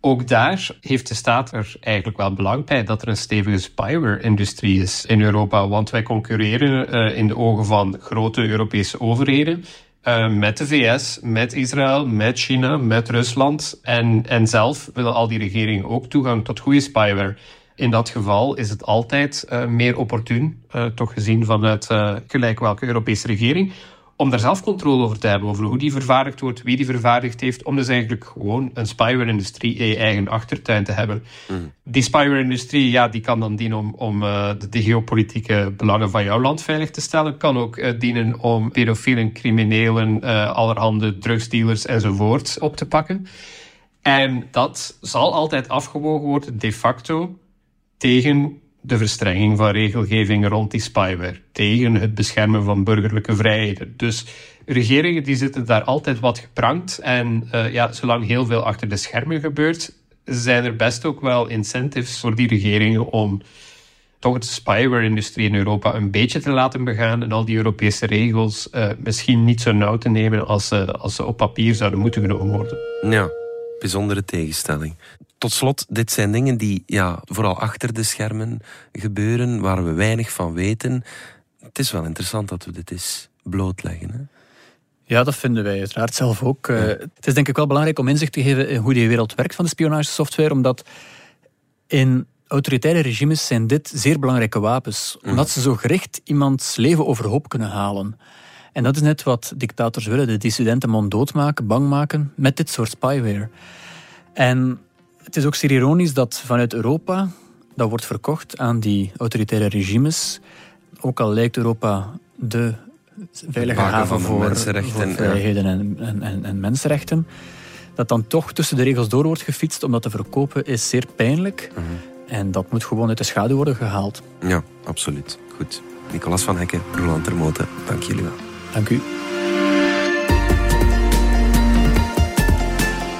ook 0.00 0.28
daar 0.28 0.70
heeft 0.80 1.08
de 1.08 1.14
staat 1.14 1.52
er 1.52 1.76
eigenlijk 1.80 2.16
wel 2.16 2.34
belang 2.34 2.66
bij 2.66 2.84
dat 2.84 3.02
er 3.02 3.08
een 3.08 3.16
stevige 3.16 3.58
spyware-industrie 3.58 4.82
is 4.82 5.06
in 5.06 5.20
Europa. 5.22 5.68
Want 5.68 5.90
wij 5.90 6.02
concurreren 6.02 7.14
in 7.14 7.26
de 7.26 7.36
ogen 7.36 7.64
van 7.64 7.96
grote 8.00 8.48
Europese 8.48 9.00
overheden 9.00 9.64
uh, 10.04 10.28
met 10.28 10.56
de 10.56 10.66
VS, 10.66 11.18
met 11.22 11.52
Israël, 11.52 12.06
met 12.06 12.38
China, 12.38 12.76
met 12.76 13.08
Rusland. 13.08 13.80
En, 13.82 14.26
en 14.28 14.46
zelf 14.46 14.90
willen 14.94 15.14
al 15.14 15.28
die 15.28 15.38
regeringen 15.38 15.88
ook 15.88 16.06
toegang 16.06 16.44
tot 16.44 16.60
goede 16.60 16.80
spyware. 16.80 17.36
In 17.74 17.90
dat 17.90 18.08
geval 18.08 18.54
is 18.54 18.70
het 18.70 18.84
altijd 18.84 19.46
uh, 19.50 19.66
meer 19.66 19.96
opportun, 19.96 20.62
toch 20.94 21.12
gezien 21.12 21.44
vanuit 21.44 21.86
gelijk 22.26 22.60
welke 22.60 22.86
Europese 22.86 23.26
regering, 23.26 23.72
om 24.20 24.30
daar 24.30 24.38
zelf 24.38 24.62
controle 24.62 25.04
over 25.04 25.18
te 25.18 25.26
hebben, 25.26 25.48
over 25.48 25.64
hoe 25.64 25.78
die 25.78 25.92
vervaardigd 25.92 26.40
wordt, 26.40 26.62
wie 26.62 26.76
die 26.76 26.86
vervaardigd 26.86 27.40
heeft, 27.40 27.64
om 27.64 27.76
dus 27.76 27.88
eigenlijk 27.88 28.24
gewoon 28.24 28.70
een 28.74 28.86
spyware-industrie 28.86 29.74
in 29.74 29.86
je 29.86 29.96
eigen 29.96 30.28
achtertuin 30.28 30.84
te 30.84 30.92
hebben. 30.92 31.24
Mm. 31.48 31.72
Die 31.84 32.02
spyware-industrie, 32.02 32.90
ja, 32.90 33.08
die 33.08 33.20
kan 33.20 33.40
dan 33.40 33.56
dienen 33.56 33.78
om, 33.78 33.94
om 33.94 34.22
uh, 34.22 34.50
de, 34.70 34.82
geopolitieke 34.82 35.72
belangen 35.76 36.10
van 36.10 36.24
jouw 36.24 36.40
land 36.40 36.62
veilig 36.62 36.90
te 36.90 37.00
stellen, 37.00 37.36
kan 37.36 37.58
ook 37.58 37.76
uh, 37.76 37.98
dienen 37.98 38.38
om 38.38 38.70
pedofielen, 38.70 39.32
criminelen, 39.32 40.20
uh, 40.24 40.50
allerhande 40.50 41.18
drugsdealers 41.18 41.86
enzovoort 41.86 42.56
op 42.58 42.76
te 42.76 42.86
pakken. 42.86 43.26
En 44.02 44.46
dat 44.50 44.98
zal 45.00 45.34
altijd 45.34 45.68
afgewogen 45.68 46.26
worden, 46.26 46.58
de 46.58 46.72
facto, 46.72 47.38
tegen 47.96 48.59
de 48.80 48.96
verstrenging 48.96 49.56
van 49.56 49.70
regelgeving 49.70 50.48
rond 50.48 50.70
die 50.70 50.80
spyware, 50.80 51.40
tegen 51.52 51.94
het 51.94 52.14
beschermen 52.14 52.64
van 52.64 52.84
burgerlijke 52.84 53.36
vrijheden. 53.36 53.94
Dus 53.96 54.24
regeringen 54.66 55.22
die 55.22 55.36
zitten 55.36 55.66
daar 55.66 55.82
altijd 55.82 56.20
wat 56.20 56.38
geprankt 56.38 56.98
en 56.98 57.48
uh, 57.54 57.72
ja, 57.72 57.92
zolang 57.92 58.26
heel 58.26 58.46
veel 58.46 58.64
achter 58.64 58.88
de 58.88 58.96
schermen 58.96 59.40
gebeurt, 59.40 59.92
zijn 60.24 60.64
er 60.64 60.76
best 60.76 61.04
ook 61.04 61.20
wel 61.20 61.48
incentives 61.48 62.20
voor 62.20 62.34
die 62.34 62.48
regeringen 62.48 63.12
om 63.12 63.42
toch 64.18 64.38
de 64.38 64.46
spyware-industrie 64.46 65.48
in 65.48 65.54
Europa 65.54 65.94
een 65.94 66.10
beetje 66.10 66.40
te 66.40 66.50
laten 66.50 66.84
begaan 66.84 67.22
en 67.22 67.32
al 67.32 67.44
die 67.44 67.56
Europese 67.56 68.06
regels 68.06 68.68
uh, 68.72 68.90
misschien 68.98 69.44
niet 69.44 69.60
zo 69.60 69.72
nauw 69.72 69.98
te 69.98 70.08
nemen 70.08 70.46
als, 70.46 70.68
ze 70.68 70.92
als 70.92 71.14
ze 71.14 71.24
op 71.24 71.36
papier 71.36 71.74
zouden 71.74 71.98
moeten 71.98 72.22
genomen 72.22 72.56
worden. 72.56 72.78
Ja, 73.10 73.28
bijzondere 73.78 74.24
tegenstelling. 74.24 74.96
Tot 75.40 75.52
slot, 75.52 75.86
dit 75.88 76.10
zijn 76.10 76.32
dingen 76.32 76.56
die 76.56 76.82
ja, 76.86 77.22
vooral 77.24 77.58
achter 77.58 77.92
de 77.92 78.02
schermen 78.02 78.58
gebeuren, 78.92 79.60
waar 79.60 79.84
we 79.84 79.92
weinig 79.92 80.32
van 80.32 80.52
weten. 80.52 81.02
Het 81.60 81.78
is 81.78 81.90
wel 81.90 82.04
interessant 82.04 82.48
dat 82.48 82.64
we 82.64 82.72
dit 82.72 82.90
eens 82.90 83.28
blootleggen. 83.42 84.10
Hè? 84.10 84.18
Ja, 85.04 85.24
dat 85.24 85.36
vinden 85.36 85.64
wij 85.64 85.78
uiteraard 85.78 86.14
zelf 86.14 86.42
ook. 86.42 86.68
Eh, 86.68 86.76
het 86.86 87.26
is 87.26 87.34
denk 87.34 87.48
ik 87.48 87.56
wel 87.56 87.66
belangrijk 87.66 87.98
om 87.98 88.08
inzicht 88.08 88.32
te 88.32 88.42
geven 88.42 88.68
in 88.68 88.80
hoe 88.80 88.94
die 88.94 89.08
wereld 89.08 89.34
werkt 89.34 89.54
van 89.54 89.64
de 89.64 89.70
spionagesoftware, 89.70 90.52
omdat 90.52 90.84
in 91.86 92.26
autoritaire 92.46 93.00
regimes 93.00 93.46
zijn 93.46 93.66
dit 93.66 93.92
zeer 93.94 94.18
belangrijke 94.18 94.60
wapens, 94.60 95.16
mhm. 95.20 95.30
omdat 95.30 95.50
ze 95.50 95.60
zo 95.60 95.74
gericht 95.74 96.20
iemands 96.24 96.76
leven 96.76 97.06
overhoop 97.06 97.48
kunnen 97.48 97.68
halen. 97.68 98.18
En 98.72 98.82
dat 98.82 98.96
is 98.96 99.02
net 99.02 99.22
wat 99.22 99.52
dictators 99.56 100.06
willen, 100.06 100.26
de 100.26 100.36
dissidenten 100.36 100.90
mond 100.90 101.10
doodmaken, 101.10 101.66
bang 101.66 101.88
maken, 101.88 102.32
met 102.36 102.56
dit 102.56 102.70
soort 102.70 102.90
spyware. 102.90 103.48
En 104.32 104.80
het 105.24 105.36
is 105.36 105.46
ook 105.46 105.54
zeer 105.54 105.70
ironisch 105.70 106.14
dat 106.14 106.42
vanuit 106.44 106.74
Europa 106.74 107.28
dat 107.74 107.88
wordt 107.88 108.04
verkocht 108.04 108.58
aan 108.58 108.80
die 108.80 109.12
autoritaire 109.16 109.68
regimes. 109.68 110.40
Ook 111.00 111.20
al 111.20 111.32
lijkt 111.32 111.56
Europa 111.56 112.10
de 112.36 112.74
veilige 113.50 113.80
haven 113.80 114.20
voor, 114.20 114.38
mensenrechten, 114.38 115.12
vrijheden 115.14 115.64
en, 115.66 115.96
en, 116.22 116.44
en, 116.44 116.60
mensenrechten. 116.60 117.26
Dat 117.94 118.08
dan 118.08 118.26
toch 118.26 118.52
tussen 118.52 118.76
de 118.76 118.82
regels 118.82 119.08
door 119.08 119.24
wordt 119.24 119.42
gefietst 119.42 119.82
om 119.82 119.92
dat 119.92 120.02
te 120.02 120.10
verkopen 120.10 120.64
is 120.64 120.88
zeer 120.88 121.06
pijnlijk. 121.16 121.70
Mhm. 121.74 121.84
En 122.26 122.50
dat 122.50 122.70
moet 122.70 122.84
gewoon 122.84 123.08
uit 123.08 123.18
de 123.18 123.24
schaduw 123.24 123.56
worden 123.56 123.76
gehaald. 123.76 124.22
Ja, 124.40 124.62
absoluut. 124.84 125.38
Goed. 125.56 125.82
Nicolas 126.12 126.42
van 126.42 126.56
Hekken, 126.56 126.82
Roland 126.94 127.24
Termoten, 127.24 127.68
dank 127.86 128.02
jullie 128.02 128.22
wel. 128.22 128.34
Dank 128.72 128.88
u. 128.88 129.00